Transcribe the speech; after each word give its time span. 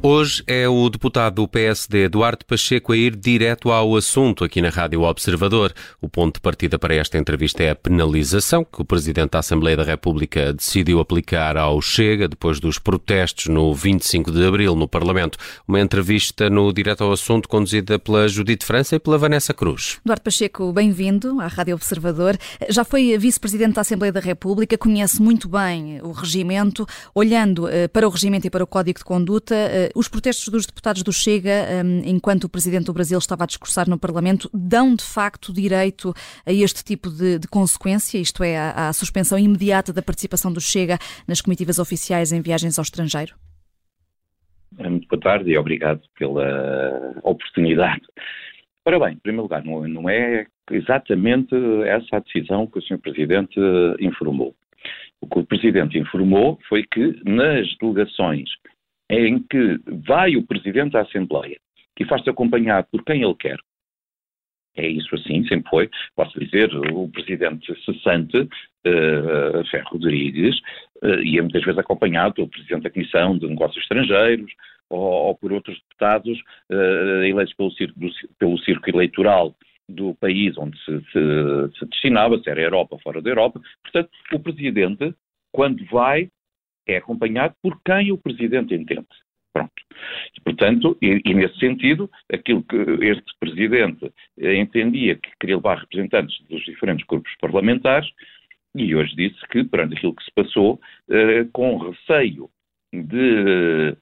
Hoje 0.00 0.44
é 0.46 0.68
o 0.68 0.88
deputado 0.88 1.34
do 1.34 1.48
PSD 1.48 2.04
Eduardo 2.04 2.44
Pacheco 2.44 2.92
a 2.92 2.96
ir 2.96 3.16
direto 3.16 3.72
ao 3.72 3.96
assunto 3.96 4.44
aqui 4.44 4.62
na 4.62 4.68
Rádio 4.68 5.02
Observador. 5.02 5.72
O 6.00 6.08
ponto 6.08 6.36
de 6.36 6.40
partida 6.40 6.78
para 6.78 6.94
esta 6.94 7.18
entrevista 7.18 7.64
é 7.64 7.70
a 7.70 7.74
penalização 7.74 8.64
que 8.64 8.80
o 8.80 8.84
Presidente 8.84 9.32
da 9.32 9.40
Assembleia 9.40 9.76
da 9.76 9.82
República 9.82 10.52
decidiu 10.52 11.00
aplicar 11.00 11.56
ao 11.56 11.82
Chega 11.82 12.28
depois 12.28 12.60
dos 12.60 12.78
protestos 12.78 13.46
no 13.46 13.74
25 13.74 14.30
de 14.30 14.46
Abril 14.46 14.76
no 14.76 14.86
Parlamento. 14.86 15.36
Uma 15.66 15.80
entrevista 15.80 16.48
no 16.48 16.72
Direto 16.72 17.02
ao 17.02 17.10
Assunto 17.10 17.48
conduzida 17.48 17.98
pela 17.98 18.28
Judite 18.28 18.64
França 18.64 18.94
e 18.94 19.00
pela 19.00 19.18
Vanessa 19.18 19.52
Cruz. 19.52 19.98
Eduardo 20.04 20.22
Pacheco, 20.22 20.72
bem-vindo 20.72 21.40
à 21.40 21.48
Rádio 21.48 21.74
Observador. 21.74 22.38
Já 22.68 22.84
foi 22.84 23.18
Vice-Presidente 23.18 23.74
da 23.74 23.80
Assembleia 23.80 24.12
da 24.12 24.20
República, 24.20 24.78
conhece 24.78 25.20
muito 25.20 25.48
bem 25.48 26.00
o 26.02 26.12
regimento. 26.12 26.86
Olhando 27.12 27.68
eh, 27.68 27.88
para 27.88 28.06
o 28.06 28.10
regimento 28.10 28.46
e 28.46 28.50
para 28.50 28.62
o 28.62 28.66
Código 28.66 29.00
de 29.00 29.04
Conduta, 29.04 29.56
eh, 29.56 29.87
os 29.94 30.08
protestos 30.08 30.48
dos 30.48 30.66
deputados 30.66 31.02
do 31.02 31.12
Chega, 31.12 31.66
hum, 31.84 32.02
enquanto 32.04 32.44
o 32.44 32.48
Presidente 32.48 32.86
do 32.86 32.92
Brasil 32.92 33.18
estava 33.18 33.44
a 33.44 33.46
discursar 33.46 33.88
no 33.88 33.98
Parlamento, 33.98 34.50
dão 34.52 34.94
de 34.94 35.04
facto 35.04 35.52
direito 35.52 36.12
a 36.46 36.52
este 36.52 36.84
tipo 36.84 37.10
de, 37.10 37.38
de 37.38 37.48
consequência, 37.48 38.18
isto 38.18 38.42
é, 38.42 38.56
à, 38.56 38.88
à 38.88 38.92
suspensão 38.92 39.38
imediata 39.38 39.92
da 39.92 40.02
participação 40.02 40.52
do 40.52 40.60
Chega 40.60 40.98
nas 41.26 41.40
comitivas 41.40 41.78
oficiais 41.78 42.32
em 42.32 42.40
viagens 42.40 42.78
ao 42.78 42.82
estrangeiro? 42.82 43.34
Muito 44.78 45.08
boa 45.08 45.20
tarde 45.20 45.50
e 45.50 45.58
obrigado 45.58 46.02
pela 46.16 47.14
oportunidade. 47.22 48.02
Ora 48.84 48.98
bem, 49.00 49.14
em 49.14 49.18
primeiro 49.18 49.42
lugar, 49.42 49.64
não, 49.64 49.86
não 49.88 50.08
é 50.08 50.46
exatamente 50.70 51.54
essa 51.86 52.16
a 52.16 52.20
decisão 52.20 52.66
que 52.66 52.78
o 52.78 52.82
Sr. 52.82 52.98
Presidente 52.98 53.58
informou. 54.00 54.54
O 55.20 55.26
que 55.26 55.40
o 55.40 55.44
Presidente 55.44 55.98
informou 55.98 56.58
foi 56.68 56.84
que 56.84 57.20
nas 57.24 57.66
delegações 57.78 58.48
em 59.10 59.38
que 59.40 59.80
vai 60.06 60.36
o 60.36 60.46
Presidente 60.46 60.92
da 60.92 61.02
Assembleia 61.02 61.58
e 61.98 62.04
faz-se 62.04 62.30
acompanhar 62.30 62.84
por 62.84 63.04
quem 63.04 63.22
ele 63.22 63.34
quer. 63.34 63.58
É 64.76 64.86
isso 64.86 65.12
assim, 65.16 65.44
sempre 65.48 65.68
foi. 65.68 65.90
Posso 66.14 66.38
dizer, 66.38 66.70
o 66.92 67.08
Presidente 67.08 67.74
cessante, 67.84 68.38
uh, 68.38 69.64
Ferro 69.70 69.88
Rodrigues, 69.90 70.56
uh, 71.02 71.20
ia 71.22 71.42
muitas 71.42 71.64
vezes 71.64 71.78
acompanhado 71.78 72.34
pelo 72.34 72.48
Presidente 72.48 72.84
da 72.84 72.90
Comissão 72.90 73.36
de 73.36 73.48
Negócios 73.48 73.82
Estrangeiros 73.82 74.52
ou, 74.88 75.00
ou 75.00 75.34
por 75.34 75.52
outros 75.52 75.76
deputados 75.80 76.38
uh, 76.70 77.24
eleitos 77.24 77.54
pelo 77.54 77.72
circo, 77.72 77.98
do, 77.98 78.08
pelo 78.38 78.58
circo 78.58 78.88
eleitoral 78.88 79.54
do 79.88 80.14
país 80.14 80.56
onde 80.56 80.78
se, 80.84 81.00
se, 81.10 81.78
se, 81.78 81.86
destinava, 81.86 82.38
se 82.38 82.48
era 82.48 82.60
Europa 82.60 82.98
fora 83.02 83.20
da 83.20 83.30
Europa. 83.30 83.60
Portanto, 83.82 84.10
o 84.32 84.38
Presidente, 84.38 85.12
quando 85.50 85.84
vai, 85.86 86.30
é 86.88 86.96
acompanhado 86.96 87.54
por 87.62 87.80
quem 87.84 88.10
o 88.10 88.18
Presidente 88.18 88.74
entende. 88.74 89.06
Pronto. 89.52 89.72
Portanto, 90.44 90.96
e, 91.02 91.20
e, 91.24 91.34
nesse 91.34 91.58
sentido, 91.58 92.10
aquilo 92.32 92.62
que 92.62 92.76
este 92.76 93.32
Presidente 93.38 94.12
entendia 94.38 95.16
que 95.16 95.30
queria 95.40 95.56
levar 95.56 95.78
representantes 95.78 96.36
dos 96.48 96.64
diferentes 96.64 97.06
grupos 97.06 97.32
parlamentares, 97.40 98.08
e 98.74 98.94
hoje 98.94 99.14
disse 99.16 99.40
que, 99.50 99.64
perante 99.64 99.96
aquilo 99.96 100.14
que 100.14 100.24
se 100.24 100.30
passou, 100.32 100.80
eh, 101.10 101.46
com 101.52 101.78
receio 101.78 102.48
de, 102.92 103.96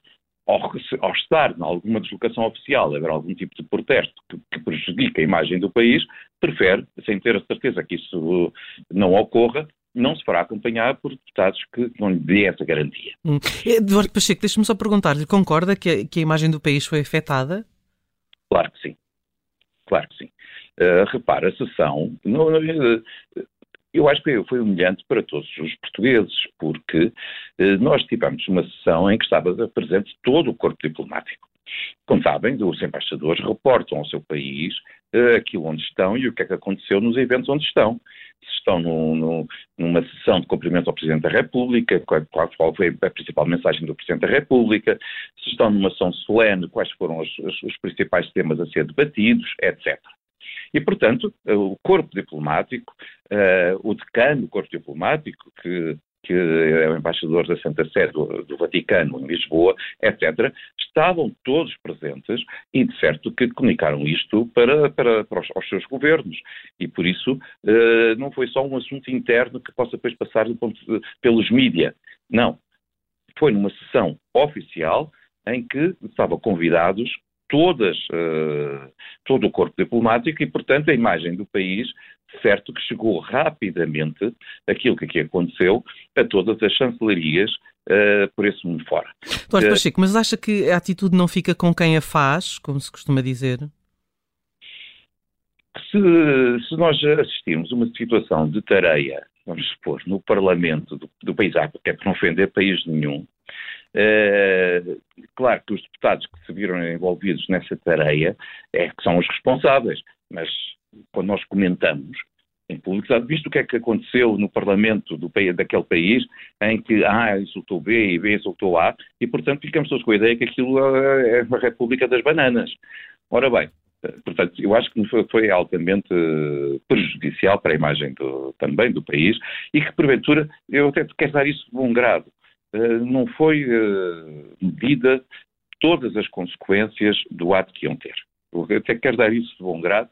ao, 0.45 0.71
ao, 1.01 1.13
estar 1.13 1.57
em 1.57 1.63
alguma 1.63 1.99
deslocação 1.99 2.45
oficial, 2.45 2.95
haver 2.95 3.09
algum 3.09 3.33
tipo 3.33 3.55
de 3.55 3.67
protesto 3.67 4.13
que, 4.29 4.37
que 4.51 4.63
prejudique 4.63 5.19
a 5.19 5.23
imagem 5.23 5.59
do 5.59 5.71
país, 5.71 6.03
prefere, 6.39 6.85
sem 7.05 7.19
ter 7.19 7.35
a 7.35 7.45
certeza 7.45 7.83
que 7.83 7.95
isso 7.95 8.53
não 8.91 9.13
ocorra, 9.13 9.67
não 9.97 10.15
se 10.15 10.23
fará 10.23 10.41
acompanhar 10.41 10.95
por 10.97 11.11
deputados 11.11 11.59
que 11.73 11.91
não 11.99 12.09
lhe 12.09 12.19
dê 12.19 12.45
essa 12.45 12.63
garantia. 12.63 13.13
Hum. 13.25 13.39
Eduardo 13.65 14.11
Pacheco, 14.11 14.41
deixe-me 14.41 14.65
só 14.65 14.75
perguntar-lhe, 14.75 15.25
concorda 15.25 15.75
que 15.75 15.89
a, 15.89 16.07
que 16.07 16.19
a, 16.19 16.21
imagem 16.21 16.49
do 16.49 16.59
país 16.59 16.85
foi 16.85 17.01
afetada? 17.01 17.65
Claro 18.49 18.71
que 18.71 18.81
sim. 18.81 18.97
Claro 19.87 20.07
que 20.09 20.17
sim. 20.17 20.29
Uh, 20.79 21.05
repara, 21.11 21.49
a 21.49 21.55
sessão, 21.55 22.15
não, 22.23 22.51
não, 22.51 22.59
uh, 22.59 23.03
eu 23.93 24.07
acho 24.07 24.21
que 24.21 24.43
foi 24.43 24.59
humilhante 24.59 25.03
para 25.07 25.23
todos 25.23 25.49
os 25.57 25.75
portugueses, 25.75 26.35
porque 26.59 27.11
uh, 27.59 27.77
nós 27.79 28.03
tivemos 28.03 28.47
uma 28.47 28.63
sessão 28.63 29.09
em 29.09 29.17
que 29.17 29.25
estava 29.25 29.67
presente 29.69 30.15
todo 30.23 30.51
o 30.51 30.55
corpo 30.55 30.77
diplomático. 30.83 31.47
Como 32.05 32.21
sabem, 32.21 32.61
os 32.63 32.81
embaixadores 32.81 33.43
reportam 33.43 33.97
ao 33.97 34.05
seu 34.05 34.21
país 34.21 34.73
aquilo 35.35 35.65
onde 35.65 35.81
estão 35.83 36.17
e 36.17 36.27
o 36.27 36.33
que 36.33 36.43
é 36.43 36.45
que 36.45 36.53
aconteceu 36.53 36.99
nos 36.99 37.17
eventos 37.17 37.49
onde 37.49 37.63
estão. 37.63 37.99
Se 38.43 38.51
estão 38.59 38.79
no, 38.79 39.15
no, 39.15 39.47
numa 39.77 40.03
sessão 40.03 40.39
de 40.39 40.47
cumprimento 40.47 40.87
ao 40.87 40.93
Presidente 40.93 41.23
da 41.23 41.29
República, 41.29 41.99
qual, 42.01 42.49
qual, 42.55 42.75
foi 42.75 42.95
a 43.01 43.09
principal 43.09 43.45
mensagem 43.45 43.85
do 43.85 43.95
Presidente 43.95 44.21
da 44.21 44.27
República, 44.27 44.97
se 45.43 45.49
estão 45.49 45.69
numa 45.69 45.89
sessão 45.91 46.13
solene, 46.13 46.69
quais 46.69 46.91
foram 46.91 47.19
os, 47.19 47.39
os, 47.39 47.63
os 47.63 47.77
principais 47.77 48.31
temas 48.31 48.59
a 48.59 48.65
ser 48.67 48.85
debatidos, 48.85 49.47
etc. 49.61 49.99
E, 50.73 50.81
portanto, 50.81 51.33
o 51.45 51.77
corpo 51.81 52.09
diplomático, 52.13 52.93
uh, 53.31 53.79
o 53.89 53.93
decano 53.93 54.41
do 54.41 54.47
corpo 54.47 54.69
diplomático, 54.69 55.51
que 55.61 55.97
que 56.27 56.33
é 56.33 56.89
o 56.89 56.97
embaixador 56.97 57.47
da 57.47 57.55
Santa 57.57 57.87
Sé 57.89 58.07
do, 58.07 58.43
do, 58.43 58.57
Vaticano 58.57 59.21
em 59.21 59.27
Lisboa, 59.27 59.73
etc., 60.03 60.53
estavam 60.77 61.33
todos 61.45 61.73
presentes 61.77 62.43
e, 62.73 62.83
de 62.83 62.99
certo, 62.99 63.31
que 63.31 63.47
comunicaram 63.47 64.05
isto 64.05 64.45
para, 64.47 64.89
para, 64.89 65.23
para 65.23 65.39
os, 65.39 65.47
aos 65.55 65.67
seus 65.69 65.85
governos. 65.85 66.37
E, 66.77 66.87
por 66.87 67.05
isso, 67.05 67.39
eh, 67.65 68.15
não 68.15 68.29
foi 68.31 68.47
só 68.47 68.65
um 68.65 68.75
assunto 68.75 69.09
interno 69.09 69.61
que 69.61 69.73
possa 69.73 69.91
depois 69.91 70.15
passar 70.15 70.45
de, 70.45 70.57
pelos 71.21 71.49
mídia. 71.49 71.95
Não. 72.29 72.57
Foi 73.39 73.53
numa 73.53 73.69
sessão 73.69 74.19
oficial 74.33 75.11
em 75.47 75.65
que 75.65 75.95
estavam 76.03 76.37
convidados 76.37 77.09
todas, 77.49 77.97
uh, 78.09 78.91
todo 79.25 79.47
o 79.47 79.51
corpo 79.51 79.73
diplomático 79.77 80.43
e, 80.43 80.47
portanto, 80.47 80.89
a 80.89 80.93
imagem 80.93 81.35
do 81.35 81.45
país, 81.45 81.87
certo 82.41 82.73
que 82.73 82.81
chegou 82.81 83.19
rapidamente 83.19 84.33
aquilo 84.67 84.95
que 84.95 85.05
aqui 85.05 85.19
aconteceu 85.19 85.83
a 86.15 86.23
todas 86.23 86.61
as 86.61 86.73
chancelarias 86.73 87.51
uh, 87.89 88.31
por 88.35 88.45
esse 88.45 88.65
mundo 88.65 88.83
fora. 88.85 89.09
Doutor 89.49 89.67
uh, 89.67 89.69
Pacheco, 89.71 90.01
mas 90.01 90.15
acha 90.15 90.37
que 90.37 90.69
a 90.69 90.77
atitude 90.77 91.15
não 91.15 91.27
fica 91.27 91.55
com 91.55 91.73
quem 91.73 91.97
a 91.97 92.01
faz, 92.01 92.57
como 92.59 92.79
se 92.79 92.91
costuma 92.91 93.21
dizer? 93.21 93.59
Se, 95.91 96.67
se 96.67 96.75
nós 96.75 97.01
assistirmos 97.03 97.71
a 97.71 97.75
uma 97.75 97.87
situação 97.95 98.49
de 98.49 98.61
tareia, 98.61 99.25
vamos 99.45 99.67
supor, 99.69 100.01
no 100.05 100.19
Parlamento 100.21 100.97
do, 100.97 101.09
do 101.23 101.35
país 101.35 101.55
África, 101.55 101.79
que 101.83 101.89
é 101.91 101.93
para 101.93 102.05
não 102.05 102.13
ofender 102.13 102.51
país 102.51 102.85
nenhum, 102.85 103.25
Uh, 103.95 105.01
claro 105.35 105.61
que 105.65 105.73
os 105.73 105.81
deputados 105.81 106.27
que 106.27 106.45
se 106.45 106.53
viram 106.53 106.83
envolvidos 106.87 107.47
nessa 107.47 107.75
tarefa 107.77 108.37
é 108.73 108.89
que 108.89 109.03
são 109.03 109.17
os 109.17 109.27
responsáveis, 109.27 109.99
mas 110.29 110.47
quando 111.11 111.27
nós 111.27 111.43
comentamos 111.45 112.17
em 112.69 112.77
público, 112.79 113.07
visto 113.21 113.47
o 113.47 113.49
que 113.49 113.59
é 113.59 113.63
que 113.63 113.77
aconteceu 113.77 114.37
no 114.37 114.49
Parlamento 114.49 115.17
do, 115.17 115.31
daquele 115.55 115.83
país, 115.83 116.25
em 116.61 116.81
que 116.81 117.03
A 117.05 117.39
insultou 117.39 117.79
B 117.79 118.11
e 118.11 118.19
B 118.19 118.35
insultou 118.35 118.77
A, 118.77 118.93
e 119.21 119.27
portanto 119.27 119.61
ficamos 119.61 119.87
todos 119.87 120.03
com 120.03 120.11
a 120.11 120.15
ideia 120.17 120.35
que 120.35 120.43
aquilo 120.43 120.77
é 120.77 121.43
uma 121.43 121.59
República 121.59 122.07
das 122.07 122.21
Bananas. 122.21 122.69
Ora 123.29 123.49
bem, 123.49 123.69
Portanto, 124.23 124.53
eu 124.61 124.75
acho 124.75 124.91
que 124.91 125.03
foi, 125.29 125.49
altamente 125.49 126.07
prejudicial 126.87 127.59
para 127.59 127.71
a 127.71 127.75
imagem 127.75 128.13
do, 128.13 128.53
também 128.59 128.91
do 128.91 129.01
país 129.01 129.37
e 129.73 129.81
que, 129.81 129.91
porventura, 129.93 130.47
eu 130.69 130.89
até 130.89 131.05
quero 131.17 131.31
dar 131.31 131.47
isso 131.47 131.65
de 131.65 131.71
bom 131.71 131.91
grado. 131.91 132.25
Eh, 132.73 132.99
não 132.99 133.25
foi 133.27 133.63
eh, 133.63 134.55
medida 134.61 135.23
todas 135.79 136.15
as 136.15 136.27
consequências 136.27 137.17
do 137.31 137.53
ato 137.53 137.73
que 137.73 137.85
iam 137.85 137.95
ter. 137.95 138.13
Eu 138.53 138.67
até 138.77 138.95
quero 138.95 139.17
dar 139.17 139.33
isso 139.33 139.55
de 139.57 139.63
bom 139.63 139.81
grado, 139.81 140.09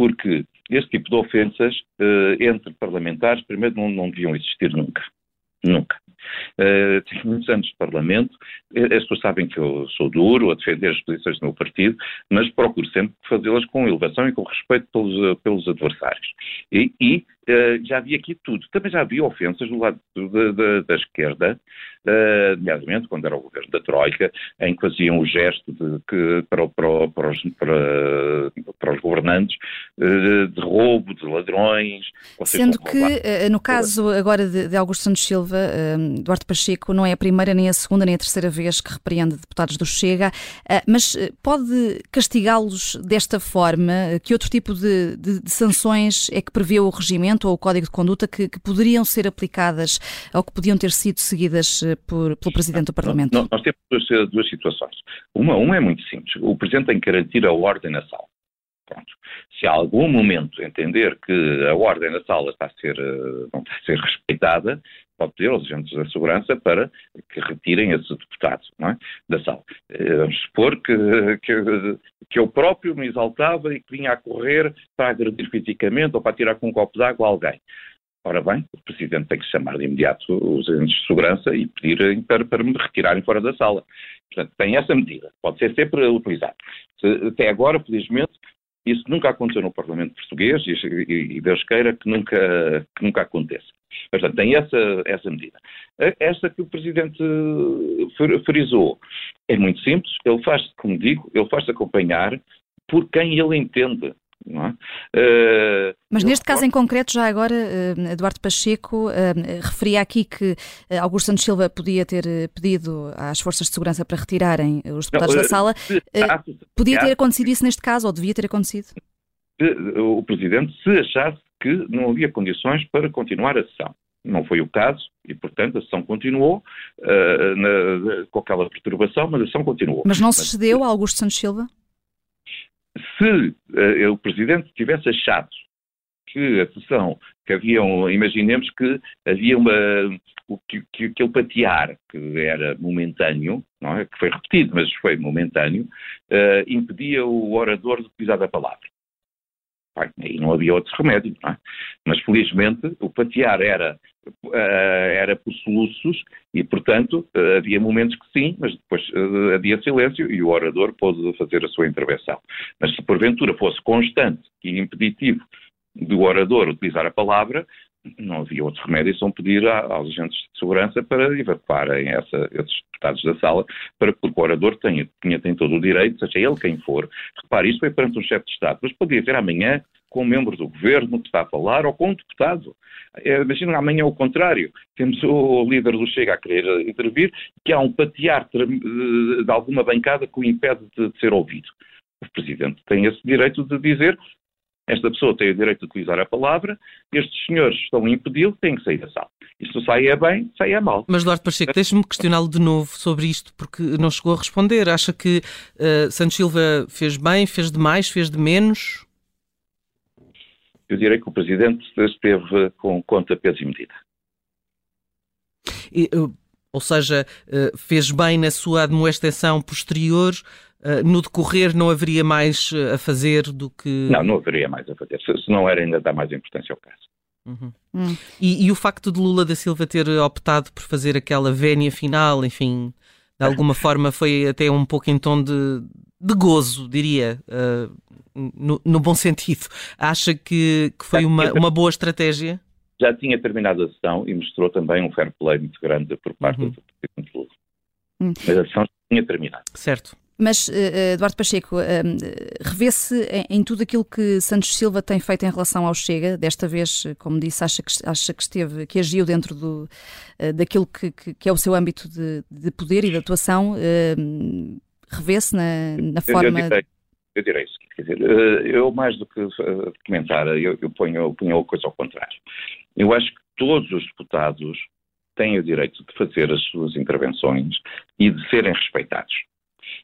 porque 0.00 0.46
esse 0.70 0.88
tipo 0.88 1.10
de 1.10 1.14
ofensas 1.14 1.76
eh, 1.98 2.36
entre 2.40 2.72
parlamentares, 2.80 3.44
primeiro, 3.44 3.76
não, 3.76 3.90
não 3.90 4.08
deviam 4.08 4.34
existir 4.34 4.72
nunca. 4.72 5.02
Nunca. 5.62 5.94
Uh, 6.58 7.02
tenho 7.02 7.26
muitos 7.26 7.48
anos 7.50 7.66
de 7.66 7.76
Parlamento, 7.76 8.34
as 8.74 9.02
pessoas 9.02 9.20
sabem 9.20 9.46
que 9.46 9.58
eu 9.58 9.86
sou 9.90 10.08
duro 10.08 10.50
a 10.50 10.54
defender 10.54 10.90
as 10.90 11.00
posições 11.02 11.38
do 11.38 11.46
meu 11.46 11.54
partido, 11.54 11.98
mas 12.30 12.50
procuro 12.52 12.86
sempre 12.88 13.14
fazê-las 13.28 13.66
com 13.66 13.86
elevação 13.86 14.26
e 14.26 14.32
com 14.32 14.42
respeito 14.42 14.86
pelos, 14.90 15.38
pelos 15.40 15.68
adversários. 15.68 16.28
E, 16.72 16.90
e 16.98 17.26
uh, 17.50 17.84
já 17.84 17.98
havia 17.98 18.16
aqui 18.16 18.34
tudo. 18.34 18.66
Também 18.72 18.90
já 18.90 19.00
havia 19.00 19.24
ofensas 19.24 19.68
do 19.68 19.78
lado 19.78 19.98
da, 20.16 20.52
da, 20.52 20.80
da 20.82 20.94
esquerda, 20.94 21.60
uh, 22.06 22.56
nomeadamente 22.56 23.08
quando 23.08 23.26
era 23.26 23.36
o 23.36 23.40
governo 23.40 23.70
da 23.70 23.80
Troika, 23.80 24.32
em 24.60 24.74
que 24.74 24.80
faziam 24.80 25.18
o 25.18 25.26
gesto 25.26 25.72
de, 25.72 26.00
que, 26.08 26.44
para, 26.48 26.68
para, 26.68 27.08
para, 27.08 27.30
os, 27.30 27.42
para, 28.78 28.92
os 28.94 29.00
governantes 29.00 29.56
uh, 29.98 30.48
de 30.48 30.60
roubo, 30.60 31.14
de 31.14 31.26
ladrões. 31.26 32.06
Sendo 32.44 32.78
que, 32.78 33.48
no 33.50 33.60
caso 33.60 34.08
agora 34.08 34.46
de, 34.48 34.68
de 34.68 34.76
Augusto 34.76 35.02
Santos 35.02 35.26
Silva, 35.26 35.58
Duarte 36.22 36.46
Pacheco 36.46 36.92
não 36.92 37.04
é 37.04 37.12
a 37.12 37.16
primeira, 37.16 37.54
nem 37.54 37.68
a 37.68 37.72
segunda, 37.72 38.04
nem 38.04 38.14
a 38.14 38.18
terceira 38.18 38.48
vez 38.48 38.80
que 38.80 38.92
repreende 38.92 39.36
deputados 39.36 39.76
do 39.76 39.84
Chega, 39.84 40.30
mas 40.86 41.16
pode 41.42 42.00
castigá-los 42.10 42.96
desta 42.96 43.38
forma? 43.38 43.92
Que 44.22 44.32
outro 44.32 44.48
tipo 44.48 44.74
de, 44.74 45.16
de, 45.16 45.40
de 45.40 45.50
sanções 45.50 46.28
é 46.32 46.40
que 46.40 46.50
prevê 46.50 46.80
o 46.80 46.88
regimento? 46.88 47.39
Ou 47.48 47.54
o 47.54 47.58
código 47.58 47.86
de 47.86 47.90
conduta 47.90 48.26
que, 48.26 48.48
que, 48.48 48.60
poderiam 48.60 49.04
ser 49.04 49.26
aplicadas 49.26 49.98
ou 50.34 50.42
que 50.42 50.52
podiam 50.52 50.76
ter 50.76 50.90
sido 50.90 51.18
seguidas 51.18 51.82
por, 52.06 52.36
pelo 52.36 52.52
Presidente 52.52 52.86
do 52.86 52.92
Parlamento? 52.92 53.32
Não, 53.32 53.48
nós 53.50 53.62
temos 53.62 53.78
duas, 53.90 54.30
duas 54.30 54.48
situações. 54.48 54.96
Uma, 55.34 55.56
uma 55.56 55.76
é 55.76 55.80
muito 55.80 56.02
simples. 56.04 56.34
O 56.40 56.56
Presidente 56.56 56.86
tem 56.86 57.00
que 57.00 57.10
garantir 57.10 57.46
a 57.46 57.52
ordem 57.52 57.90
na 57.90 58.02
sala. 58.06 58.24
Pronto. 58.90 59.12
Se 59.58 59.66
a 59.66 59.70
algum 59.70 60.08
momento 60.08 60.62
entender 60.62 61.16
que 61.24 61.66
a 61.68 61.74
ordem 61.74 62.10
na 62.10 62.22
sala 62.24 62.50
está 62.50 62.66
a 62.66 62.80
ser, 62.80 62.98
eh, 62.98 63.48
não 63.52 63.60
está 63.60 63.72
a 63.72 63.84
ser 63.84 63.98
respeitada, 63.98 64.82
pode 65.20 65.34
pedir 65.34 65.50
aos 65.50 65.64
agentes 65.64 65.94
da 65.94 66.06
segurança 66.06 66.56
para 66.56 66.90
que 67.30 67.40
retirem 67.40 67.92
esse 67.92 68.08
deputado 68.08 68.62
é? 68.80 68.96
da 69.28 69.44
sala. 69.44 69.62
Eh, 69.90 70.16
vamos 70.16 70.40
supor 70.44 70.80
que, 70.80 70.96
que, 71.42 71.98
que, 72.30 72.38
eu 72.38 72.48
próprio 72.48 72.96
me 72.96 73.06
exaltava 73.06 73.74
e 73.74 73.80
que 73.80 73.96
vinha 73.96 74.12
a 74.12 74.16
correr 74.16 74.74
para 74.96 75.10
agredir 75.10 75.50
fisicamente 75.50 76.16
ou 76.16 76.22
para 76.22 76.34
tirar 76.34 76.54
com 76.54 76.68
um 76.68 76.72
copo 76.72 76.96
de 76.96 77.04
água 77.04 77.26
a 77.26 77.30
alguém. 77.30 77.60
Ora 78.24 78.40
bem, 78.40 78.64
o 78.72 78.82
Presidente 78.82 79.28
tem 79.28 79.38
que 79.38 79.46
chamar 79.46 79.76
de 79.76 79.84
imediato 79.84 80.24
os 80.32 80.68
agentes 80.68 80.98
de 81.00 81.06
segurança 81.06 81.54
e 81.54 81.66
pedir 81.66 82.22
para, 82.24 82.44
para 82.44 82.64
me 82.64 82.72
retirarem 82.72 83.22
fora 83.22 83.40
da 83.42 83.54
sala. 83.54 83.84
Portanto, 84.32 84.54
tem 84.56 84.76
essa 84.76 84.94
medida. 84.94 85.30
Pode 85.42 85.58
ser 85.58 85.74
sempre 85.74 86.06
utilizado. 86.06 86.54
Até 87.28 87.48
agora, 87.48 87.80
felizmente, 87.80 88.32
isso 88.86 89.02
nunca 89.08 89.28
aconteceu 89.30 89.62
no 89.62 89.72
Parlamento 89.72 90.14
Português 90.14 90.62
e, 90.66 91.36
e 91.36 91.40
Deus 91.40 91.62
queira 91.64 91.94
que 91.94 92.08
nunca, 92.08 92.86
que 92.96 93.04
nunca 93.04 93.22
aconteça. 93.22 93.66
Portanto, 94.10 94.36
tem 94.36 94.54
essa, 94.54 95.02
essa 95.04 95.30
medida. 95.30 95.58
Esta 96.18 96.48
que 96.48 96.62
o 96.62 96.66
Presidente 96.66 97.22
frisou 98.44 98.98
é 99.48 99.56
muito 99.56 99.80
simples, 99.80 100.12
ele 100.24 100.42
faz, 100.42 100.62
como 100.76 100.98
digo, 100.98 101.30
ele 101.34 101.48
faz-se 101.48 101.70
acompanhar 101.70 102.40
por 102.88 103.08
quem 103.10 103.38
ele 103.38 103.56
entende. 103.56 104.14
É? 104.48 105.90
Uh, 105.90 105.94
Mas 106.10 106.24
neste 106.24 106.44
caso 106.44 106.64
em 106.64 106.70
concreto, 106.70 107.12
já 107.12 107.26
agora, 107.26 107.54
uh, 107.54 108.12
Eduardo 108.12 108.40
Pacheco 108.40 109.08
uh, 109.08 109.12
referia 109.62 110.00
aqui 110.00 110.24
que 110.24 110.56
Augusto 111.00 111.26
Santos 111.26 111.44
Silva 111.44 111.68
podia 111.68 112.06
ter 112.06 112.24
pedido 112.54 113.12
às 113.16 113.40
forças 113.40 113.66
de 113.66 113.74
segurança 113.74 114.04
para 114.04 114.18
retirarem 114.18 114.82
os 114.86 115.06
deputados 115.06 115.34
não, 115.34 115.42
da 115.42 115.48
sala. 115.48 115.74
podia 116.74 116.98
ter 116.98 117.12
acontecido 117.12 117.48
isso 117.48 117.64
neste 117.64 117.82
caso, 117.82 118.06
ou 118.06 118.12
devia 118.12 118.34
ter 118.34 118.46
acontecido? 118.46 118.86
O 119.96 120.22
Presidente, 120.22 120.72
se 120.82 120.90
achasse 120.90 121.38
que 121.60 121.86
não 121.90 122.10
havia 122.10 122.32
condições 122.32 122.82
para 122.90 123.10
continuar 123.10 123.58
a 123.58 123.64
sessão. 123.64 123.94
Não 124.24 124.44
foi 124.44 124.60
o 124.60 124.68
caso 124.68 125.00
e, 125.26 125.34
portanto, 125.34 125.78
a 125.78 125.82
sessão 125.82 126.02
continuou 126.02 126.62
na, 127.00 128.26
com 128.30 128.38
aquela 128.38 128.68
perturbação, 128.68 129.28
mas 129.30 129.42
a 129.42 129.46
sessão 129.46 129.64
continuou. 129.64 130.02
Mas 130.06 130.18
não 130.18 130.32
se 130.32 130.46
cedeu 130.46 130.82
a 130.82 130.86
Augusto 130.86 131.18
Santos 131.18 131.36
Silva? 131.36 131.66
Se 133.18 133.54
uh, 134.04 134.12
o 134.12 134.18
Presidente 134.18 134.72
tivesse 134.74 135.08
achado 135.08 135.48
que 136.26 136.60
a 136.60 136.72
sessão, 136.72 137.18
que 137.44 137.52
haviam, 137.52 138.08
imaginemos 138.08 138.70
que 138.70 139.00
havia 139.26 139.58
uma, 139.58 139.72
que, 140.68 140.82
que, 140.92 141.04
aquele 141.06 141.28
patear 141.28 141.96
que 142.08 142.38
era 142.38 142.76
momentâneo, 142.78 143.64
não 143.80 143.98
é? 143.98 144.04
que 144.04 144.18
foi 144.18 144.30
repetido, 144.30 144.74
mas 144.74 144.92
foi 144.94 145.16
momentâneo, 145.16 145.84
uh, 145.84 146.64
impedia 146.66 147.24
o 147.24 147.54
orador 147.54 148.00
de 148.00 148.06
utilizar 148.06 148.42
a 148.42 148.48
palavra. 148.48 148.78
Aí 150.20 150.36
não 150.38 150.52
havia 150.52 150.74
outro 150.74 150.92
remédio, 150.96 151.36
é? 151.46 151.56
Mas 152.06 152.20
felizmente 152.20 152.96
o 153.00 153.10
patear 153.10 153.60
era, 153.60 153.98
uh, 154.44 154.54
era 154.54 155.36
por 155.36 155.52
soluços 155.54 156.22
e, 156.54 156.64
portanto, 156.64 157.26
uh, 157.36 157.58
havia 157.58 157.80
momentos 157.80 158.16
que 158.16 158.38
sim, 158.38 158.56
mas 158.58 158.72
depois 158.72 159.08
uh, 159.10 159.54
havia 159.54 159.80
silêncio 159.82 160.30
e 160.30 160.42
o 160.42 160.48
orador 160.48 160.94
pôde 160.98 161.36
fazer 161.36 161.64
a 161.64 161.68
sua 161.68 161.86
intervenção. 161.86 162.38
Mas 162.80 162.94
se 162.94 163.02
porventura 163.02 163.54
fosse 163.54 163.80
constante 163.82 164.42
e 164.64 164.78
impeditivo 164.78 165.40
do 165.94 166.20
orador 166.20 166.68
utilizar 166.68 167.04
a 167.04 167.10
palavra, 167.10 167.66
não 168.18 168.40
havia 168.40 168.64
outro 168.64 168.82
remédio 168.86 169.16
senão 169.16 169.30
pedir 169.30 169.66
aos 169.66 170.08
agentes 170.08 170.38
de 170.38 170.58
segurança 170.58 171.02
para 171.02 171.38
evacuarem 171.38 172.08
essa, 172.08 172.48
esses 172.52 172.82
deputados 172.92 173.22
da 173.22 173.34
sala, 173.36 173.64
para 173.98 174.12
que 174.12 174.18
o 174.22 174.32
orador 174.36 174.76
tenha, 174.76 175.08
tenha, 175.20 175.38
tem 175.38 175.54
todo 175.54 175.74
o 175.74 175.80
direito, 175.80 176.18
seja 176.18 176.38
ele 176.38 176.60
quem 176.60 176.78
for. 176.78 177.08
Repare, 177.42 177.70
isto 177.70 177.80
foi 177.80 177.90
perante 177.90 178.18
um 178.18 178.22
chefe 178.22 178.46
de 178.46 178.52
Estado, 178.52 178.78
mas 178.82 178.92
podia 178.92 179.22
ser 179.22 179.34
amanhã 179.34 179.82
com 180.08 180.22
um 180.22 180.26
membro 180.26 180.56
do 180.56 180.68
governo 180.68 181.20
que 181.20 181.28
está 181.28 181.42
a 181.42 181.46
falar 181.46 181.86
ou 181.86 181.94
com 181.94 182.10
um 182.10 182.14
deputado. 182.14 182.74
É, 183.18 183.40
imagina 183.40 183.78
amanhã 183.78 184.04
o 184.04 184.14
contrário. 184.14 184.72
Temos 184.96 185.22
o 185.22 185.64
líder 185.68 185.92
do 185.92 186.06
Chega 186.08 186.34
a 186.34 186.38
querer 186.38 186.88
intervir, 186.88 187.32
que 187.64 187.72
há 187.72 187.78
um 187.78 187.92
patear 187.92 188.48
de 188.52 189.50
alguma 189.50 189.84
bancada 189.84 190.26
que 190.26 190.40
o 190.40 190.44
impede 190.44 190.84
de 190.96 191.12
ser 191.20 191.32
ouvido. 191.32 191.68
O 192.22 192.30
Presidente 192.32 192.82
tem 192.86 193.06
esse 193.06 193.20
direito 193.24 193.64
de 193.64 193.78
dizer 193.78 194.18
esta 194.90 195.10
pessoa 195.10 195.36
tem 195.36 195.50
o 195.50 195.54
direito 195.54 195.80
de 195.80 195.86
utilizar 195.86 196.18
a 196.18 196.26
palavra, 196.26 196.78
estes 197.12 197.46
senhores 197.46 197.78
estão 197.78 198.04
a 198.04 198.10
impedi-lo, 198.10 198.56
têm 198.60 198.74
que 198.74 198.82
sair 198.82 198.98
da 198.98 199.08
sala. 199.10 199.28
Isto 199.60 199.82
sai 199.84 200.06
é 200.06 200.16
bem, 200.16 200.50
sai 200.56 200.72
é 200.72 200.80
mal. 200.80 201.04
Mas, 201.06 201.22
Eduardo 201.22 201.42
Pacheco, 201.42 201.72
deixe-me 201.72 202.02
questioná-lo 202.02 202.48
de 202.48 202.58
novo 202.58 202.96
sobre 202.96 203.26
isto, 203.26 203.52
porque 203.54 203.82
não 203.82 204.10
chegou 204.10 204.32
a 204.32 204.38
responder. 204.38 204.88
Acha 204.88 205.12
que 205.12 205.42
uh, 205.76 206.10
Santos 206.10 206.36
Silva 206.36 206.86
fez 206.88 207.16
bem, 207.16 207.46
fez 207.46 207.70
demais, 207.70 208.08
fez 208.08 208.30
de 208.30 208.38
menos? 208.38 209.06
Eu 210.88 210.96
direi 210.96 211.20
que 211.20 211.28
o 211.28 211.32
Presidente 211.32 211.84
esteve 211.98 212.70
com 212.78 213.02
conta, 213.02 213.36
peso 213.36 213.62
e 213.62 213.66
medida. 213.66 213.94
E, 215.92 216.08
uh, 216.14 216.34
ou 216.72 216.80
seja, 216.80 217.26
uh, 217.48 217.76
fez 217.76 218.10
bem 218.10 218.38
na 218.38 218.50
sua 218.50 218.84
admoestação 218.84 219.60
posterior, 219.60 220.32
no 221.04 221.20
decorrer 221.20 221.76
não 221.76 221.90
haveria 221.90 222.24
mais 222.24 222.72
uh, 222.72 222.94
a 222.94 222.98
fazer 222.98 223.42
do 223.52 223.70
que. 223.70 224.08
Não, 224.10 224.22
não 224.22 224.36
haveria 224.36 224.68
mais 224.68 224.88
a 224.88 224.94
fazer. 224.94 225.20
Se, 225.20 225.44
se 225.44 225.50
não 225.50 225.68
era, 225.68 225.80
ainda 225.80 226.00
dá 226.00 226.12
mais 226.12 226.32
importância 226.32 226.72
ao 226.72 226.78
caso. 226.78 227.10
Uhum. 227.46 227.72
Hum. 227.94 228.16
E, 228.40 228.66
e, 228.66 228.70
o 228.70 228.74
facto 228.74 229.10
de 229.10 229.18
Lula 229.18 229.44
da 229.44 229.54
Silva 229.54 229.86
ter 229.86 230.08
optado 230.08 230.72
por 230.72 230.82
fazer 230.82 231.16
aquela 231.16 231.52
vénia 231.52 231.90
final, 231.90 232.44
enfim, 232.44 232.92
de 233.38 233.46
alguma 233.46 233.74
forma 233.74 234.12
foi 234.12 234.46
até 234.46 234.70
um 234.70 234.84
pouco 234.84 235.10
em 235.10 235.18
tom 235.18 235.42
de, 235.42 235.82
de 236.20 236.34
gozo, 236.34 236.88
diria, 236.88 237.40
uh, 237.48 237.96
no, 238.34 238.80
no, 238.84 239.00
bom 239.00 239.14
sentido. 239.14 239.66
Acha 239.98 240.34
que, 240.34 240.92
que 240.98 241.04
foi 241.04 241.24
uma, 241.24 241.52
uma 241.52 241.70
boa 241.70 241.88
estratégia? 241.88 242.60
Já 243.00 243.14
tinha 243.14 243.40
terminado 243.40 243.82
a 243.82 243.88
sessão 243.88 244.24
e 244.28 244.34
mostrou 244.34 244.68
também 244.68 245.02
um 245.02 245.10
fair 245.12 245.32
play 245.38 245.58
muito 245.58 245.80
grande 245.80 246.16
por 246.18 246.34
parte 246.34 246.60
uhum. 246.60 246.70
do 246.70 246.82
Presidente 247.00 247.34
Lula. 247.34 247.48
Hum. 248.20 248.32
Mas 248.46 248.58
a 248.58 248.64
sessão 248.66 248.82
já 248.82 248.90
tinha 249.10 249.26
terminado. 249.26 249.64
Certo. 249.74 250.14
Mas, 250.40 250.68
uh, 250.68 250.72
Eduardo 251.14 251.36
Pacheco, 251.36 251.76
uh, 251.76 251.80
revê-se 252.64 253.22
em, 253.24 253.58
em, 253.58 253.64
tudo 253.64 253.82
aquilo 253.82 254.04
que 254.04 254.40
Santos 254.40 254.74
Silva 254.74 255.02
tem 255.02 255.20
feito 255.20 255.44
em 255.44 255.50
relação 255.50 255.86
ao 255.86 255.94
Chega, 255.94 256.38
desta 256.38 256.66
vez, 256.66 257.04
como 257.18 257.38
disse, 257.38 257.62
acha 257.62 257.82
que, 257.82 257.92
acha 258.04 258.32
que 258.32 258.42
esteve, 258.42 258.86
que 258.86 258.98
agiu 258.98 259.26
dentro 259.26 259.54
do, 259.54 259.88
uh, 260.40 260.52
daquilo 260.54 260.86
que, 260.86 261.10
que, 261.10 261.34
que, 261.34 261.48
é 261.48 261.52
o 261.52 261.56
seu 261.56 261.74
âmbito 261.74 262.08
de, 262.08 262.42
de 262.50 262.70
poder 262.70 263.04
e 263.04 263.10
de 263.10 263.16
atuação, 263.18 263.74
revê-se 265.10 265.54
na, 265.54 265.96
na 266.14 266.20
forma... 266.20 266.60
Eu 266.60 266.64
direi, 266.64 266.84
eu 267.34 267.42
direi 267.42 267.64
isso. 267.64 267.78
Quer 267.94 268.02
dizer, 268.02 268.20
eu 268.66 268.90
mais 268.92 269.18
do 269.18 269.26
que 269.26 269.46
comentar, 270.06 270.46
eu, 270.48 270.78
eu 270.80 270.90
ponho, 270.90 271.16
eu 271.16 271.34
ponho 271.34 271.58
a 271.58 271.64
coisa 271.64 271.86
ao 271.86 271.92
contrário. 271.92 272.38
Eu 272.96 273.12
acho 273.12 273.26
que 273.26 273.40
todos 273.56 273.90
os 273.92 274.06
deputados 274.06 274.78
têm 275.36 275.58
o 275.58 275.62
direito 275.62 276.02
de 276.04 276.14
fazer 276.16 276.50
as 276.50 276.62
suas 276.66 276.96
intervenções 276.96 277.76
e 278.18 278.30
de 278.30 278.48
serem 278.48 278.72
respeitados. 278.72 279.34